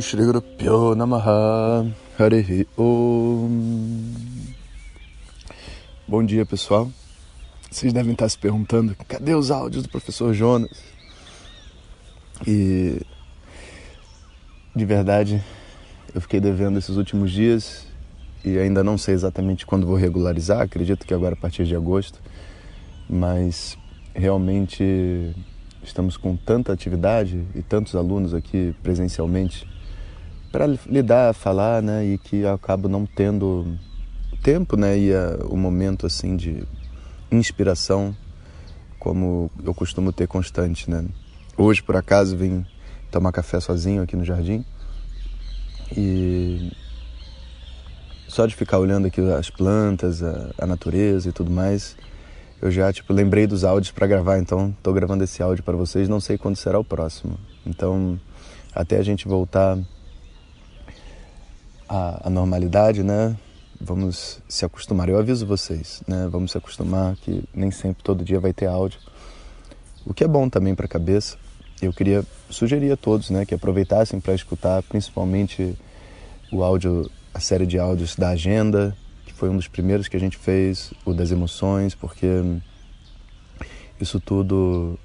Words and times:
Shri 0.00 0.24
Guru 0.24 0.40
Pyo 0.40 0.94
Namaha 0.94 1.86
Harihi 2.18 2.66
Om 2.78 4.14
Bom 6.08 6.24
dia 6.24 6.46
pessoal, 6.46 6.90
vocês 7.70 7.92
devem 7.92 8.12
estar 8.12 8.28
se 8.28 8.38
perguntando 8.38 8.96
cadê 9.06 9.34
os 9.34 9.50
áudios 9.50 9.82
do 9.82 9.90
professor 9.90 10.32
Jonas? 10.32 10.70
E 12.46 13.02
de 14.74 14.84
verdade 14.86 15.44
eu 16.14 16.20
fiquei 16.22 16.40
devendo 16.40 16.78
esses 16.78 16.96
últimos 16.96 17.30
dias 17.30 17.86
e 18.42 18.58
ainda 18.58 18.82
não 18.82 18.96
sei 18.96 19.12
exatamente 19.12 19.66
quando 19.66 19.86
vou 19.86 19.96
regularizar, 19.96 20.62
acredito 20.62 21.06
que 21.06 21.12
agora 21.12 21.34
a 21.34 21.38
partir 21.38 21.64
de 21.64 21.76
agosto, 21.76 22.18
mas 23.06 23.76
realmente 24.14 25.34
estamos 25.84 26.16
com 26.16 26.36
tanta 26.36 26.72
atividade 26.72 27.44
e 27.54 27.60
tantos 27.60 27.94
alunos 27.94 28.32
aqui 28.32 28.74
presencialmente 28.82 29.68
para 30.50 30.66
lidar, 30.66 31.32
falar, 31.34 31.82
né, 31.82 32.04
e 32.04 32.18
que 32.18 32.40
eu 32.40 32.52
acabo 32.52 32.88
não 32.88 33.06
tendo 33.06 33.78
tempo, 34.42 34.76
né, 34.76 34.98
e 34.98 35.12
o 35.48 35.56
momento 35.56 36.06
assim 36.06 36.36
de 36.36 36.64
inspiração 37.30 38.16
como 38.98 39.50
eu 39.64 39.72
costumo 39.72 40.12
ter 40.12 40.26
constante, 40.26 40.90
né. 40.90 41.04
Hoje 41.56 41.82
por 41.82 41.96
acaso 41.96 42.36
vim 42.36 42.64
tomar 43.10 43.32
café 43.32 43.60
sozinho 43.60 44.02
aqui 44.02 44.16
no 44.16 44.24
jardim 44.24 44.64
e 45.96 46.72
só 48.28 48.46
de 48.46 48.54
ficar 48.54 48.78
olhando 48.78 49.06
aqui 49.06 49.20
as 49.32 49.50
plantas, 49.50 50.22
a, 50.22 50.50
a 50.58 50.66
natureza 50.66 51.28
e 51.28 51.32
tudo 51.32 51.50
mais, 51.50 51.96
eu 52.62 52.70
já 52.70 52.92
tipo 52.92 53.12
lembrei 53.12 53.46
dos 53.46 53.64
áudios 53.64 53.90
para 53.90 54.06
gravar, 54.06 54.38
então 54.38 54.74
estou 54.76 54.92
gravando 54.92 55.24
esse 55.24 55.42
áudio 55.42 55.64
para 55.64 55.76
vocês, 55.76 56.08
não 56.08 56.20
sei 56.20 56.36
quando 56.38 56.56
será 56.56 56.78
o 56.78 56.84
próximo. 56.84 57.38
Então, 57.66 58.20
até 58.74 58.98
a 58.98 59.02
gente 59.02 59.26
voltar 59.26 59.78
à, 61.90 62.28
à 62.28 62.30
normalidade, 62.30 63.02
né? 63.02 63.36
Vamos 63.80 64.40
se 64.48 64.64
acostumar. 64.64 65.08
Eu 65.08 65.18
aviso 65.18 65.44
vocês, 65.44 66.02
né? 66.06 66.28
Vamos 66.30 66.52
se 66.52 66.58
acostumar 66.58 67.16
que 67.16 67.42
nem 67.52 67.70
sempre 67.70 68.04
todo 68.04 68.24
dia 68.24 68.38
vai 68.38 68.52
ter 68.52 68.66
áudio. 68.66 69.00
O 70.06 70.14
que 70.14 70.22
é 70.22 70.28
bom 70.28 70.48
também 70.48 70.74
para 70.74 70.86
a 70.86 70.88
cabeça. 70.88 71.36
Eu 71.82 71.92
queria 71.92 72.24
sugerir 72.48 72.92
a 72.92 72.96
todos, 72.96 73.30
né, 73.30 73.46
que 73.46 73.54
aproveitassem 73.54 74.20
para 74.20 74.34
escutar 74.34 74.82
principalmente 74.82 75.74
o 76.52 76.62
áudio, 76.62 77.10
a 77.32 77.40
série 77.40 77.64
de 77.66 77.78
áudios 77.78 78.14
da 78.16 78.30
agenda, 78.30 78.94
foi 79.40 79.48
um 79.48 79.56
dos 79.56 79.68
primeiros 79.68 80.06
que 80.06 80.18
a 80.18 80.20
gente 80.20 80.36
fez, 80.36 80.92
o 81.02 81.14
das 81.14 81.30
emoções, 81.30 81.94
porque 81.94 82.26
isso 83.98 84.20
tudo 84.20 84.98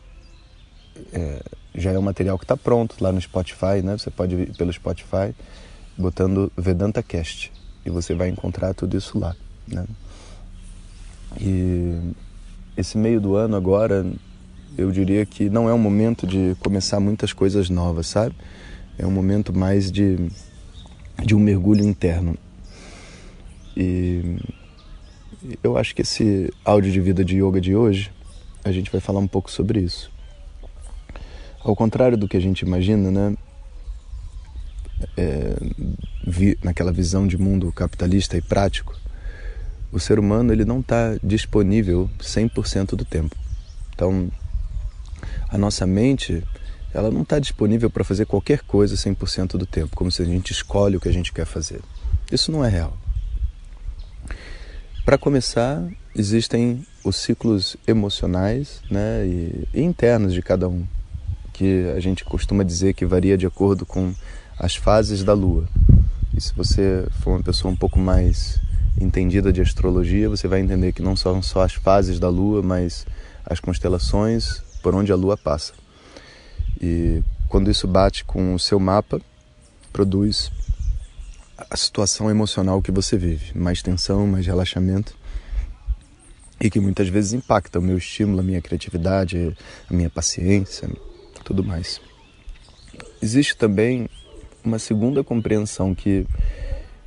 é, 1.13 1.41
já 1.73 1.93
é 1.93 1.97
um 1.97 2.01
material 2.01 2.37
que 2.37 2.43
está 2.43 2.57
pronto 2.57 2.97
lá 2.99 3.13
no 3.13 3.21
Spotify, 3.21 3.81
né? 3.81 3.97
Você 3.97 4.11
pode 4.11 4.35
ir 4.35 4.57
pelo 4.57 4.73
Spotify 4.73 5.33
botando 5.97 6.51
Vedanta 6.57 7.01
Cast 7.01 7.51
e 7.85 7.89
você 7.89 8.13
vai 8.13 8.29
encontrar 8.29 8.73
tudo 8.73 8.97
isso 8.97 9.17
lá, 9.17 9.35
né? 9.67 9.85
E 11.39 12.13
esse 12.77 12.97
meio 12.97 13.21
do 13.21 13.35
ano 13.35 13.55
agora, 13.55 14.05
eu 14.77 14.91
diria 14.91 15.25
que 15.25 15.49
não 15.49 15.69
é 15.69 15.73
um 15.73 15.77
momento 15.77 16.25
de 16.25 16.55
começar 16.59 16.99
muitas 16.99 17.31
coisas 17.31 17.69
novas, 17.69 18.07
sabe? 18.07 18.35
É 18.97 19.05
um 19.05 19.11
momento 19.11 19.53
mais 19.53 19.91
de, 19.91 20.29
de 21.23 21.35
um 21.35 21.39
mergulho 21.39 21.83
interno. 21.83 22.35
E 23.75 24.37
eu 25.63 25.77
acho 25.77 25.93
que 25.93 26.01
esse 26.01 26.51
áudio 26.63 26.91
de 26.91 27.01
vida 27.01 27.23
de 27.23 27.37
yoga 27.37 27.61
de 27.61 27.75
hoje, 27.75 28.11
a 28.63 28.71
gente 28.71 28.91
vai 28.91 29.01
falar 29.01 29.19
um 29.19 29.27
pouco 29.27 29.51
sobre 29.51 29.79
isso. 29.79 30.11
Ao 31.63 31.75
contrário 31.75 32.17
do 32.17 32.27
que 32.27 32.37
a 32.37 32.41
gente 32.41 32.61
imagina, 32.61 33.11
né? 33.11 33.37
É, 35.17 35.55
vi, 36.25 36.57
naquela 36.63 36.91
visão 36.91 37.27
de 37.27 37.37
mundo 37.37 37.71
capitalista 37.71 38.37
e 38.37 38.41
prático, 38.41 38.97
o 39.91 39.99
ser 39.99 40.19
humano 40.19 40.51
ele 40.51 40.65
não 40.65 40.79
está 40.79 41.17
disponível 41.23 42.09
100% 42.19 42.95
do 42.95 43.05
tempo. 43.05 43.35
Então, 43.93 44.29
a 45.49 45.57
nossa 45.57 45.85
mente 45.85 46.43
ela 46.93 47.11
não 47.11 47.23
está 47.23 47.39
disponível 47.39 47.89
para 47.89 48.05
fazer 48.05 48.25
qualquer 48.25 48.61
coisa 48.61 48.95
100% 48.95 49.57
do 49.57 49.65
tempo, 49.65 49.95
como 49.95 50.09
se 50.09 50.21
a 50.21 50.25
gente 50.25 50.51
escolhe 50.51 50.95
o 50.95 51.01
que 51.01 51.09
a 51.09 51.13
gente 51.13 51.33
quer 51.33 51.45
fazer. 51.45 51.81
Isso 52.31 52.51
não 52.53 52.63
é 52.63 52.69
real. 52.69 52.97
Para 55.03 55.17
começar, 55.17 55.85
existem 56.15 56.85
os 57.03 57.17
ciclos 57.17 57.75
emocionais 57.85 58.81
né, 58.89 59.25
e, 59.27 59.67
internos 59.73 60.33
de 60.33 60.41
cada 60.41 60.69
um, 60.69 60.85
que 61.51 61.85
a 61.95 61.99
gente 61.99 62.23
costuma 62.23 62.63
dizer 62.63 62.93
que 62.93 63.05
varia 63.05 63.37
de 63.37 63.45
acordo 63.45 63.85
com 63.85 64.13
as 64.57 64.75
fases 64.75 65.23
da 65.23 65.33
Lua. 65.33 65.67
E 66.35 66.41
se 66.41 66.53
você 66.53 67.07
for 67.21 67.31
uma 67.31 67.43
pessoa 67.43 67.71
um 67.71 67.75
pouco 67.75 67.99
mais 67.99 68.59
entendida 68.99 69.51
de 69.51 69.61
astrologia, 69.61 70.29
você 70.29 70.47
vai 70.47 70.61
entender 70.61 70.93
que 70.93 71.01
não 71.01 71.15
são 71.15 71.41
só 71.41 71.63
as 71.63 71.73
fases 71.73 72.19
da 72.19 72.29
Lua, 72.29 72.61
mas 72.61 73.05
as 73.45 73.59
constelações 73.59 74.61
por 74.81 74.95
onde 74.95 75.11
a 75.11 75.15
Lua 75.15 75.37
passa. 75.37 75.73
E 76.81 77.23
quando 77.47 77.69
isso 77.69 77.87
bate 77.87 78.23
com 78.23 78.53
o 78.53 78.59
seu 78.59 78.79
mapa, 78.79 79.21
produz 79.91 80.51
a 81.57 81.77
situação 81.77 82.29
emocional 82.29 82.81
que 82.81 82.91
você 82.91 83.17
vive, 83.17 83.57
mais 83.57 83.81
tensão, 83.81 84.27
mais 84.27 84.45
relaxamento 84.45 85.15
e 86.59 86.69
que 86.69 86.79
muitas 86.79 87.07
vezes 87.07 87.33
impacta 87.33 87.79
o 87.79 87.81
meu 87.81 87.97
estímulo, 87.97 88.39
a 88.39 88.43
minha 88.43 88.61
criatividade, 88.61 89.55
a 89.89 89.93
minha 89.93 90.09
paciência, 90.09 90.89
tudo 91.43 91.63
mais. 91.63 91.99
Existe 93.21 93.55
também 93.57 94.09
uma 94.65 94.79
segunda 94.79 95.23
compreensão 95.23 95.93
que 95.93 96.25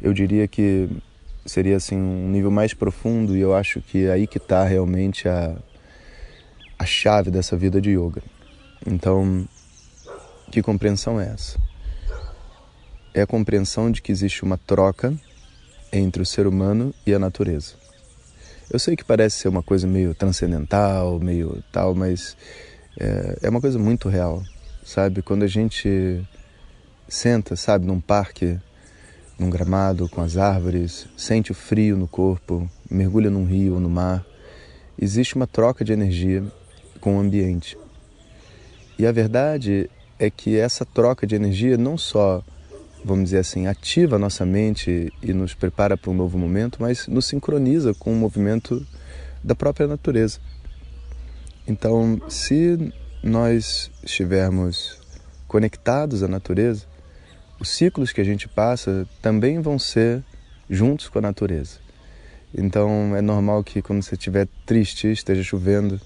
eu 0.00 0.12
diria 0.12 0.46
que 0.46 0.88
seria 1.44 1.76
assim 1.76 1.96
um 1.96 2.28
nível 2.28 2.50
mais 2.50 2.74
profundo 2.74 3.36
e 3.36 3.40
eu 3.40 3.54
acho 3.54 3.80
que 3.80 4.06
é 4.06 4.12
aí 4.12 4.26
que 4.26 4.38
está 4.38 4.64
realmente 4.64 5.28
a, 5.28 5.56
a 6.78 6.84
chave 6.84 7.30
dessa 7.30 7.56
vida 7.56 7.80
de 7.80 7.90
yoga. 7.90 8.22
Então, 8.86 9.46
que 10.50 10.62
compreensão 10.62 11.20
é 11.20 11.26
essa? 11.32 11.58
é 13.14 13.22
a 13.22 13.26
compreensão 13.26 13.90
de 13.90 14.00
que 14.00 14.12
existe 14.12 14.42
uma 14.42 14.56
troca 14.56 15.14
entre 15.92 16.22
o 16.22 16.26
ser 16.26 16.46
humano 16.46 16.94
e 17.06 17.14
a 17.14 17.18
natureza. 17.18 17.74
Eu 18.70 18.78
sei 18.78 18.96
que 18.96 19.04
parece 19.04 19.38
ser 19.38 19.48
uma 19.48 19.62
coisa 19.62 19.86
meio 19.86 20.14
transcendental, 20.14 21.18
meio 21.18 21.62
tal, 21.72 21.94
mas 21.94 22.36
é, 22.98 23.38
é 23.42 23.48
uma 23.48 23.60
coisa 23.60 23.78
muito 23.78 24.08
real, 24.08 24.42
sabe? 24.84 25.22
Quando 25.22 25.42
a 25.42 25.46
gente 25.46 26.22
senta, 27.08 27.56
sabe, 27.56 27.86
num 27.86 28.00
parque, 28.00 28.58
num 29.38 29.48
gramado 29.48 30.08
com 30.08 30.20
as 30.20 30.36
árvores, 30.36 31.08
sente 31.16 31.52
o 31.52 31.54
frio 31.54 31.96
no 31.96 32.06
corpo, 32.06 32.68
mergulha 32.90 33.30
num 33.30 33.44
rio 33.44 33.74
ou 33.74 33.80
no 33.80 33.88
mar, 33.88 34.24
existe 35.00 35.36
uma 35.36 35.46
troca 35.46 35.84
de 35.84 35.92
energia 35.92 36.44
com 37.00 37.16
o 37.16 37.20
ambiente. 37.20 37.78
E 38.98 39.06
a 39.06 39.12
verdade 39.12 39.88
é 40.18 40.28
que 40.28 40.56
essa 40.56 40.84
troca 40.84 41.26
de 41.26 41.34
energia 41.34 41.78
não 41.78 41.96
só 41.96 42.44
vamos 43.04 43.24
dizer 43.24 43.38
assim, 43.38 43.66
ativa 43.66 44.16
a 44.16 44.18
nossa 44.18 44.44
mente 44.44 45.12
e 45.22 45.32
nos 45.32 45.54
prepara 45.54 45.96
para 45.96 46.10
um 46.10 46.14
novo 46.14 46.38
momento, 46.38 46.78
mas 46.80 47.06
nos 47.06 47.26
sincroniza 47.26 47.94
com 47.94 48.12
o 48.12 48.16
movimento 48.16 48.84
da 49.42 49.54
própria 49.54 49.86
natureza. 49.86 50.40
Então, 51.66 52.20
se 52.28 52.92
nós 53.22 53.90
estivermos 54.02 54.98
conectados 55.46 56.22
à 56.22 56.28
natureza, 56.28 56.86
os 57.60 57.68
ciclos 57.68 58.12
que 58.12 58.20
a 58.20 58.24
gente 58.24 58.48
passa 58.48 59.06
também 59.20 59.60
vão 59.60 59.78
ser 59.78 60.22
juntos 60.68 61.08
com 61.08 61.18
a 61.18 61.22
natureza. 61.22 61.78
Então, 62.56 63.14
é 63.16 63.20
normal 63.20 63.62
que 63.62 63.82
quando 63.82 64.02
você 64.02 64.14
estiver 64.14 64.48
triste, 64.64 65.10
esteja 65.10 65.42
chovendo. 65.42 66.00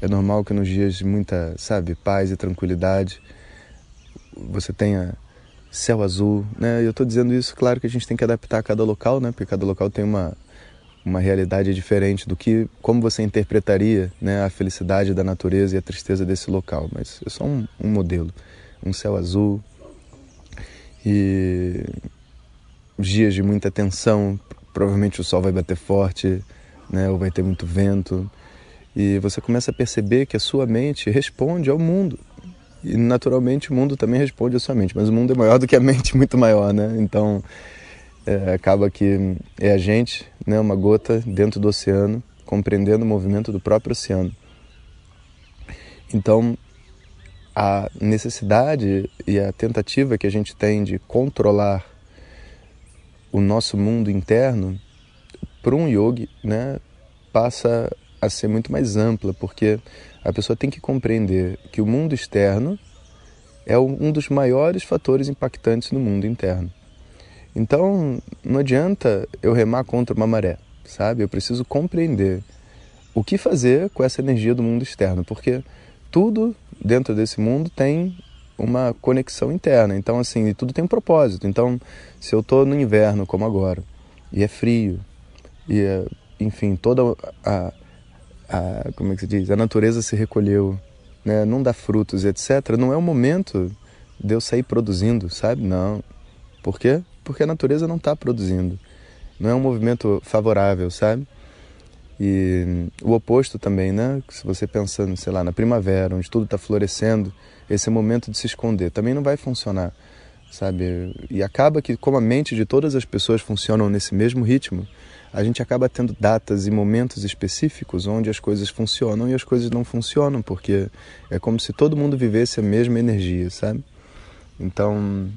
É 0.00 0.08
normal 0.08 0.44
que 0.44 0.52
nos 0.52 0.68
dias 0.68 0.94
de 0.94 1.04
muita, 1.04 1.54
sabe, 1.56 1.94
paz 1.94 2.30
e 2.30 2.36
tranquilidade, 2.36 3.20
você 4.36 4.72
tenha 4.72 5.14
céu 5.70 6.02
azul, 6.02 6.44
né? 6.58 6.84
Eu 6.84 6.90
estou 6.90 7.06
dizendo 7.06 7.32
isso, 7.34 7.54
claro 7.54 7.80
que 7.80 7.86
a 7.86 7.90
gente 7.90 8.06
tem 8.06 8.16
que 8.16 8.24
adaptar 8.24 8.58
a 8.58 8.62
cada 8.62 8.84
local, 8.84 9.20
né? 9.20 9.30
Porque 9.30 9.46
cada 9.46 9.64
local 9.64 9.90
tem 9.90 10.04
uma 10.04 10.36
uma 11.04 11.20
realidade 11.20 11.74
diferente 11.74 12.26
do 12.26 12.34
que 12.34 12.66
como 12.80 13.00
você 13.00 13.22
interpretaria, 13.22 14.10
né, 14.20 14.42
a 14.42 14.48
felicidade 14.48 15.12
da 15.12 15.22
natureza 15.22 15.74
e 15.74 15.78
a 15.78 15.82
tristeza 15.82 16.24
desse 16.24 16.50
local. 16.50 16.88
Mas 16.90 17.20
é 17.26 17.28
só 17.28 17.44
um, 17.44 17.68
um 17.78 17.88
modelo, 17.88 18.32
um 18.84 18.92
céu 18.92 19.14
azul 19.14 19.62
e 21.04 21.84
dias 22.98 23.34
de 23.34 23.42
muita 23.42 23.70
tensão, 23.70 24.38
provavelmente 24.72 25.20
o 25.20 25.24
sol 25.24 25.42
vai 25.42 25.52
bater 25.52 25.76
forte, 25.76 26.42
né, 26.90 27.08
ou 27.10 27.18
vai 27.18 27.30
ter 27.30 27.42
muito 27.42 27.66
vento, 27.66 28.30
e 28.94 29.18
você 29.18 29.40
começa 29.40 29.70
a 29.70 29.74
perceber 29.74 30.26
que 30.26 30.36
a 30.36 30.40
sua 30.40 30.66
mente 30.66 31.10
responde 31.10 31.68
ao 31.68 31.78
mundo. 31.78 32.18
E 32.82 32.96
naturalmente 32.96 33.70
o 33.70 33.74
mundo 33.74 33.96
também 33.96 34.20
responde 34.20 34.56
à 34.56 34.60
sua 34.60 34.74
mente, 34.74 34.94
mas 34.94 35.08
o 35.08 35.12
mundo 35.12 35.32
é 35.32 35.36
maior 35.36 35.58
do 35.58 35.66
que 35.66 35.74
a 35.74 35.80
mente, 35.80 36.14
muito 36.16 36.36
maior, 36.38 36.72
né? 36.72 36.96
Então 36.98 37.42
é, 38.26 38.52
acaba 38.54 38.90
que 38.90 39.36
é 39.58 39.72
a 39.72 39.78
gente, 39.78 40.26
né, 40.46 40.60
uma 40.60 40.76
gota 40.76 41.22
dentro 41.26 41.58
do 41.58 41.68
oceano, 41.68 42.22
compreendendo 42.44 43.04
o 43.04 43.08
movimento 43.08 43.50
do 43.50 43.58
próprio 43.58 43.92
oceano. 43.92 44.30
Então 46.12 46.56
a 47.54 47.88
necessidade 48.00 49.08
e 49.26 49.38
a 49.38 49.52
tentativa 49.52 50.18
que 50.18 50.26
a 50.26 50.30
gente 50.30 50.56
tem 50.56 50.82
de 50.82 50.98
controlar 50.98 51.84
o 53.30 53.40
nosso 53.40 53.76
mundo 53.76 54.10
interno 54.10 54.78
para 55.62 55.74
um 55.74 55.88
yogi, 55.88 56.28
né, 56.42 56.78
passa 57.32 57.90
a 58.20 58.28
ser 58.28 58.48
muito 58.48 58.70
mais 58.70 58.96
ampla, 58.96 59.32
porque 59.32 59.78
a 60.24 60.32
pessoa 60.32 60.56
tem 60.56 60.70
que 60.70 60.80
compreender 60.80 61.58
que 61.70 61.80
o 61.80 61.86
mundo 61.86 62.14
externo 62.14 62.78
é 63.66 63.78
um 63.78 64.12
dos 64.12 64.28
maiores 64.28 64.82
fatores 64.82 65.28
impactantes 65.28 65.90
no 65.90 66.00
mundo 66.00 66.26
interno. 66.26 66.70
Então, 67.56 68.20
não 68.42 68.60
adianta 68.60 69.28
eu 69.42 69.52
remar 69.52 69.84
contra 69.84 70.14
uma 70.14 70.26
maré, 70.26 70.58
sabe? 70.84 71.22
Eu 71.22 71.28
preciso 71.28 71.64
compreender 71.64 72.42
o 73.14 73.22
que 73.22 73.38
fazer 73.38 73.88
com 73.90 74.02
essa 74.02 74.20
energia 74.20 74.54
do 74.54 74.62
mundo 74.62 74.82
externo, 74.82 75.24
porque 75.24 75.62
tudo 76.10 76.54
dentro 76.82 77.14
desse 77.14 77.40
mundo 77.40 77.70
tem 77.70 78.16
uma 78.56 78.94
conexão 79.00 79.52
interna. 79.52 79.96
Então, 79.96 80.18
assim, 80.18 80.52
tudo 80.54 80.72
tem 80.72 80.84
um 80.84 80.88
propósito. 80.88 81.46
Então, 81.46 81.80
se 82.20 82.34
eu 82.34 82.40
estou 82.40 82.64
no 82.64 82.78
inverno, 82.78 83.26
como 83.26 83.44
agora, 83.44 83.82
e 84.32 84.42
é 84.42 84.48
frio, 84.48 85.00
e, 85.68 85.80
é, 85.80 86.04
enfim, 86.38 86.76
toda 86.76 87.02
a, 87.44 87.72
a, 88.48 88.92
como 88.96 89.12
é 89.12 89.14
que 89.14 89.22
se 89.22 89.26
diz, 89.26 89.50
a 89.50 89.56
natureza 89.56 90.02
se 90.02 90.14
recolheu, 90.16 90.78
né, 91.24 91.44
não 91.44 91.62
dá 91.62 91.72
frutos, 91.72 92.24
etc., 92.24 92.76
não 92.78 92.92
é 92.92 92.96
o 92.96 93.02
momento 93.02 93.70
de 94.22 94.34
eu 94.34 94.40
sair 94.40 94.62
produzindo, 94.62 95.28
sabe? 95.28 95.62
Não. 95.62 96.02
Por 96.62 96.78
quê? 96.78 97.02
Porque 97.22 97.42
a 97.42 97.46
natureza 97.46 97.88
não 97.88 97.96
está 97.96 98.14
produzindo. 98.14 98.78
Não 99.38 99.50
é 99.50 99.54
um 99.54 99.60
movimento 99.60 100.22
favorável, 100.24 100.90
sabe? 100.90 101.26
E 102.18 102.86
o 103.02 103.12
oposto 103.12 103.58
também, 103.58 103.92
né? 103.92 104.22
Se 104.28 104.44
você 104.44 104.66
pensando, 104.66 105.16
sei 105.16 105.32
lá, 105.32 105.42
na 105.42 105.52
primavera, 105.52 106.14
onde 106.14 106.30
tudo 106.30 106.44
está 106.44 106.56
florescendo, 106.56 107.32
esse 107.68 107.90
momento 107.90 108.30
de 108.30 108.38
se 108.38 108.46
esconder. 108.46 108.90
Também 108.90 109.14
não 109.14 109.22
vai 109.22 109.36
funcionar, 109.36 109.92
sabe? 110.50 111.14
E 111.30 111.42
acaba 111.42 111.82
que, 111.82 111.96
como 111.96 112.16
a 112.16 112.20
mente 112.20 112.54
de 112.54 112.64
todas 112.64 112.94
as 112.94 113.04
pessoas 113.04 113.40
funcionam 113.40 113.90
nesse 113.90 114.14
mesmo 114.14 114.44
ritmo, 114.44 114.86
a 115.32 115.42
gente 115.42 115.60
acaba 115.60 115.88
tendo 115.88 116.16
datas 116.18 116.68
e 116.68 116.70
momentos 116.70 117.24
específicos 117.24 118.06
onde 118.06 118.30
as 118.30 118.38
coisas 118.38 118.68
funcionam 118.68 119.28
e 119.28 119.34
as 119.34 119.42
coisas 119.42 119.68
não 119.68 119.84
funcionam, 119.84 120.40
porque 120.40 120.88
é 121.28 121.40
como 121.40 121.58
se 121.58 121.72
todo 121.72 121.96
mundo 121.96 122.16
vivesse 122.16 122.60
a 122.60 122.62
mesma 122.62 123.00
energia, 123.00 123.50
sabe? 123.50 123.82
Então, 124.60 125.28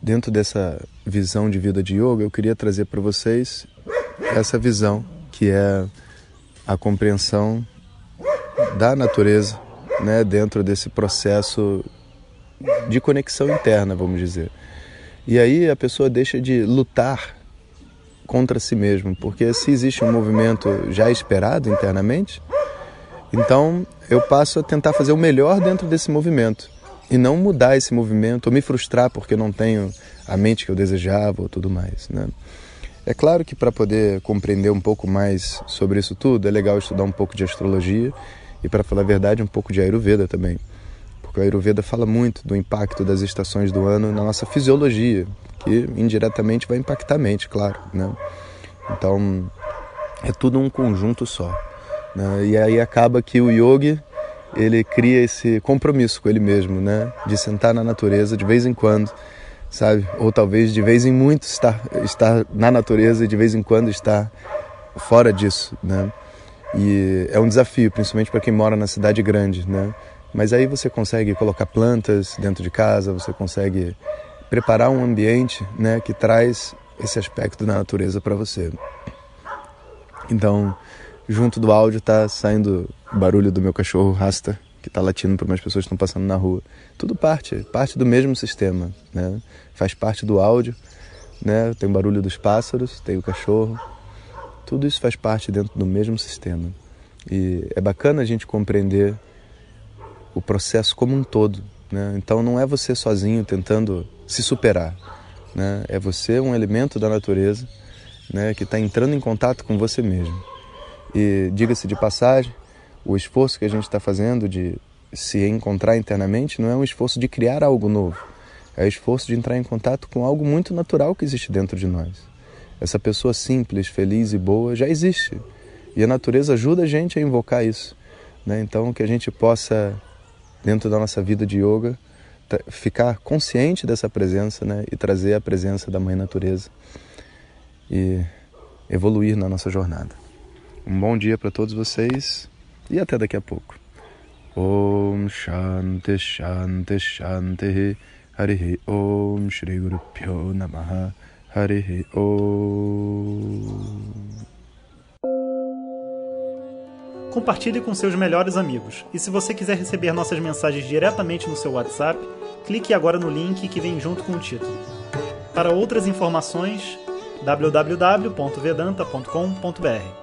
dentro 0.00 0.30
dessa 0.30 0.82
visão 1.04 1.50
de 1.50 1.58
vida 1.58 1.82
de 1.82 1.96
yoga, 1.96 2.22
eu 2.22 2.30
queria 2.30 2.56
trazer 2.56 2.86
para 2.86 3.00
vocês 3.02 3.66
essa 4.22 4.58
visão 4.58 5.04
que 5.30 5.50
é 5.50 5.84
a 6.66 6.76
compreensão 6.76 7.66
da 8.78 8.94
natureza, 8.94 9.58
né, 10.00 10.22
dentro 10.22 10.62
desse 10.62 10.88
processo 10.88 11.84
de 12.88 13.00
conexão 13.00 13.48
interna, 13.48 13.94
vamos 13.94 14.20
dizer. 14.20 14.50
E 15.26 15.38
aí 15.38 15.68
a 15.68 15.76
pessoa 15.76 16.10
deixa 16.10 16.40
de 16.40 16.62
lutar 16.62 17.36
contra 18.26 18.60
si 18.60 18.76
mesmo, 18.76 19.16
porque 19.16 19.52
se 19.52 19.70
existe 19.70 20.04
um 20.04 20.12
movimento 20.12 20.68
já 20.90 21.10
esperado 21.10 21.68
internamente, 21.68 22.40
então 23.32 23.86
eu 24.08 24.20
passo 24.20 24.60
a 24.60 24.62
tentar 24.62 24.92
fazer 24.92 25.12
o 25.12 25.16
melhor 25.16 25.60
dentro 25.60 25.86
desse 25.86 26.10
movimento 26.10 26.70
e 27.10 27.18
não 27.18 27.36
mudar 27.36 27.76
esse 27.76 27.92
movimento 27.92 28.46
ou 28.46 28.52
me 28.52 28.60
frustrar 28.60 29.10
porque 29.10 29.36
não 29.36 29.50
tenho 29.50 29.92
a 30.26 30.36
mente 30.36 30.64
que 30.64 30.70
eu 30.70 30.76
desejava 30.76 31.42
ou 31.42 31.48
tudo 31.48 31.68
mais, 31.68 32.08
né? 32.08 32.28
É 33.10 33.14
claro 33.14 33.44
que 33.44 33.56
para 33.56 33.72
poder 33.72 34.20
compreender 34.20 34.70
um 34.70 34.80
pouco 34.80 35.04
mais 35.10 35.60
sobre 35.66 35.98
isso 35.98 36.14
tudo, 36.14 36.46
é 36.46 36.50
legal 36.52 36.78
estudar 36.78 37.02
um 37.02 37.10
pouco 37.10 37.36
de 37.36 37.42
astrologia 37.42 38.12
e, 38.62 38.68
para 38.68 38.84
falar 38.84 39.02
a 39.02 39.04
verdade, 39.04 39.42
um 39.42 39.48
pouco 39.48 39.72
de 39.72 39.80
Ayurveda 39.80 40.28
também. 40.28 40.60
Porque 41.20 41.40
o 41.40 41.42
Ayurveda 41.42 41.82
fala 41.82 42.06
muito 42.06 42.46
do 42.46 42.54
impacto 42.54 43.04
das 43.04 43.20
estações 43.20 43.72
do 43.72 43.84
ano 43.84 44.12
na 44.12 44.22
nossa 44.22 44.46
fisiologia, 44.46 45.26
que 45.58 45.90
indiretamente 45.96 46.68
vai 46.68 46.78
impactar 46.78 47.16
a 47.16 47.18
mente, 47.18 47.48
claro. 47.48 47.80
Né? 47.92 48.08
Então, 48.92 49.50
é 50.22 50.30
tudo 50.30 50.60
um 50.60 50.70
conjunto 50.70 51.26
só. 51.26 51.52
Né? 52.14 52.46
E 52.46 52.56
aí 52.56 52.80
acaba 52.80 53.20
que 53.20 53.40
o 53.40 53.50
yogi 53.50 54.00
ele 54.54 54.84
cria 54.84 55.24
esse 55.24 55.60
compromisso 55.62 56.22
com 56.22 56.28
ele 56.28 56.38
mesmo, 56.38 56.80
né? 56.80 57.12
De 57.26 57.36
sentar 57.36 57.74
na 57.74 57.82
natureza 57.82 58.36
de 58.36 58.44
vez 58.44 58.66
em 58.66 58.72
quando, 58.72 59.10
sabe? 59.70 60.06
Ou 60.18 60.32
talvez 60.32 60.74
de 60.74 60.82
vez 60.82 61.04
em 61.06 61.12
muito 61.12 61.44
estar, 61.44 61.80
estar 62.04 62.44
na 62.52 62.70
natureza 62.70 63.24
e 63.24 63.28
de 63.28 63.36
vez 63.36 63.54
em 63.54 63.62
quando 63.62 63.88
estar 63.88 64.30
fora 64.96 65.32
disso, 65.32 65.76
né? 65.82 66.12
E 66.74 67.28
é 67.32 67.40
um 67.40 67.48
desafio, 67.48 67.90
principalmente 67.90 68.30
para 68.30 68.40
quem 68.40 68.52
mora 68.52 68.76
na 68.76 68.86
cidade 68.86 69.22
grande, 69.22 69.68
né? 69.68 69.94
Mas 70.32 70.52
aí 70.52 70.66
você 70.66 70.88
consegue 70.88 71.34
colocar 71.34 71.66
plantas 71.66 72.36
dentro 72.38 72.62
de 72.62 72.70
casa, 72.70 73.12
você 73.12 73.32
consegue 73.32 73.96
preparar 74.48 74.90
um 74.90 75.04
ambiente 75.04 75.66
né, 75.78 76.00
que 76.00 76.12
traz 76.12 76.74
esse 77.02 77.18
aspecto 77.18 77.64
da 77.64 77.74
natureza 77.74 78.20
para 78.20 78.34
você. 78.34 78.72
Então, 80.30 80.76
junto 81.28 81.58
do 81.58 81.72
áudio 81.72 81.98
está 81.98 82.28
saindo 82.28 82.88
o 83.12 83.18
barulho 83.18 83.50
do 83.50 83.60
meu 83.60 83.72
cachorro 83.72 84.12
Rasta, 84.12 84.58
que 84.82 84.88
está 84.88 85.00
latindo 85.00 85.36
para 85.36 85.46
umas 85.46 85.60
pessoas 85.60 85.84
que 85.84 85.86
estão 85.86 85.98
passando 85.98 86.24
na 86.24 86.36
rua. 86.36 86.62
Tudo 86.96 87.14
parte, 87.14 87.56
parte 87.72 87.98
do 87.98 88.06
mesmo 88.06 88.34
sistema, 88.34 88.92
né? 89.12 89.40
Faz 89.74 89.94
parte 89.94 90.24
do 90.24 90.40
áudio, 90.40 90.74
né? 91.44 91.72
Tem 91.78 91.88
o 91.88 91.92
barulho 91.92 92.22
dos 92.22 92.36
pássaros, 92.36 93.00
tem 93.00 93.16
o 93.16 93.22
cachorro. 93.22 93.78
Tudo 94.66 94.86
isso 94.86 95.00
faz 95.00 95.16
parte 95.16 95.50
dentro 95.50 95.78
do 95.78 95.86
mesmo 95.86 96.18
sistema. 96.18 96.70
E 97.30 97.68
é 97.74 97.80
bacana 97.80 98.22
a 98.22 98.24
gente 98.24 98.46
compreender 98.46 99.14
o 100.34 100.40
processo 100.40 100.94
como 100.94 101.14
um 101.14 101.24
todo, 101.24 101.62
né? 101.90 102.14
Então 102.16 102.42
não 102.42 102.58
é 102.58 102.64
você 102.64 102.94
sozinho 102.94 103.44
tentando 103.44 104.06
se 104.26 104.42
superar. 104.42 104.96
Né? 105.54 105.84
É 105.88 105.98
você 105.98 106.38
um 106.38 106.54
elemento 106.54 106.98
da 106.98 107.08
natureza 107.08 107.68
né, 108.32 108.54
que 108.54 108.62
está 108.64 108.78
entrando 108.78 109.14
em 109.14 109.20
contato 109.20 109.64
com 109.64 109.76
você 109.76 110.00
mesmo. 110.00 110.42
E 111.14 111.50
diga-se 111.52 111.88
de 111.88 111.96
passagem, 111.96 112.54
o 113.04 113.16
esforço 113.16 113.58
que 113.58 113.64
a 113.64 113.68
gente 113.68 113.84
está 113.84 113.98
fazendo 113.98 114.48
de 114.48 114.76
se 115.12 115.44
encontrar 115.46 115.96
internamente 115.96 116.60
não 116.60 116.68
é 116.68 116.76
um 116.76 116.84
esforço 116.84 117.18
de 117.18 117.28
criar 117.28 117.64
algo 117.64 117.88
novo, 117.88 118.18
é 118.76 118.84
o 118.84 118.88
esforço 118.88 119.26
de 119.26 119.34
entrar 119.34 119.56
em 119.56 119.62
contato 119.62 120.08
com 120.08 120.24
algo 120.24 120.44
muito 120.44 120.72
natural 120.72 121.14
que 121.14 121.24
existe 121.24 121.50
dentro 121.50 121.76
de 121.76 121.86
nós. 121.86 122.28
Essa 122.80 122.98
pessoa 122.98 123.34
simples, 123.34 123.88
feliz 123.88 124.32
e 124.32 124.38
boa 124.38 124.74
já 124.74 124.88
existe. 124.88 125.38
E 125.94 126.02
a 126.02 126.06
natureza 126.06 126.54
ajuda 126.54 126.84
a 126.84 126.86
gente 126.86 127.18
a 127.18 127.22
invocar 127.22 127.64
isso. 127.64 127.94
Né? 128.46 128.60
Então, 128.62 128.92
que 128.92 129.02
a 129.02 129.06
gente 129.06 129.30
possa, 129.30 129.94
dentro 130.64 130.88
da 130.88 130.98
nossa 130.98 131.22
vida 131.22 131.44
de 131.44 131.58
yoga, 131.58 131.98
ficar 132.68 133.18
consciente 133.18 133.86
dessa 133.86 134.08
presença 134.08 134.64
né? 134.64 134.84
e 134.90 134.96
trazer 134.96 135.34
a 135.34 135.40
presença 135.40 135.90
da 135.90 136.00
Mãe 136.00 136.16
Natureza 136.16 136.70
e 137.90 138.24
evoluir 138.88 139.36
na 139.36 139.48
nossa 139.48 139.68
jornada. 139.68 140.14
Um 140.86 140.98
bom 140.98 141.18
dia 141.18 141.36
para 141.36 141.50
todos 141.50 141.74
vocês 141.74 142.48
e 142.90 142.98
até 142.98 143.16
daqui 143.16 143.36
a 143.36 143.40
pouco. 143.40 143.78
Om 144.56 145.28
Shanti 145.28 146.18
Shanti 146.18 146.98
Shanti 146.98 147.96
Harihi 148.36 148.80
Om 148.86 149.48
Shri 149.48 149.78
Guru 149.78 150.00
Pyo 150.12 150.52
Namaha 150.52 151.14
Harihi 151.54 152.04
Om 152.14 152.40
Compartilhe 157.30 157.80
com 157.80 157.94
seus 157.94 158.16
melhores 158.16 158.56
amigos. 158.56 159.04
E 159.14 159.18
se 159.18 159.30
você 159.30 159.54
quiser 159.54 159.76
receber 159.76 160.12
nossas 160.12 160.40
mensagens 160.40 160.88
diretamente 160.88 161.48
no 161.48 161.54
seu 161.54 161.70
WhatsApp, 161.72 162.18
clique 162.66 162.92
agora 162.92 163.20
no 163.20 163.30
link 163.30 163.68
que 163.68 163.80
vem 163.80 164.00
junto 164.00 164.24
com 164.24 164.32
o 164.32 164.40
título. 164.40 164.76
Para 165.54 165.72
outras 165.72 166.08
informações, 166.08 166.98
www.vedanta.com.br. 167.44 170.19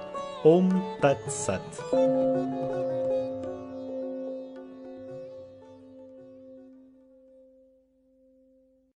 Om 0.48 0.70
Tat 1.02 1.20
Sat. 1.28 1.84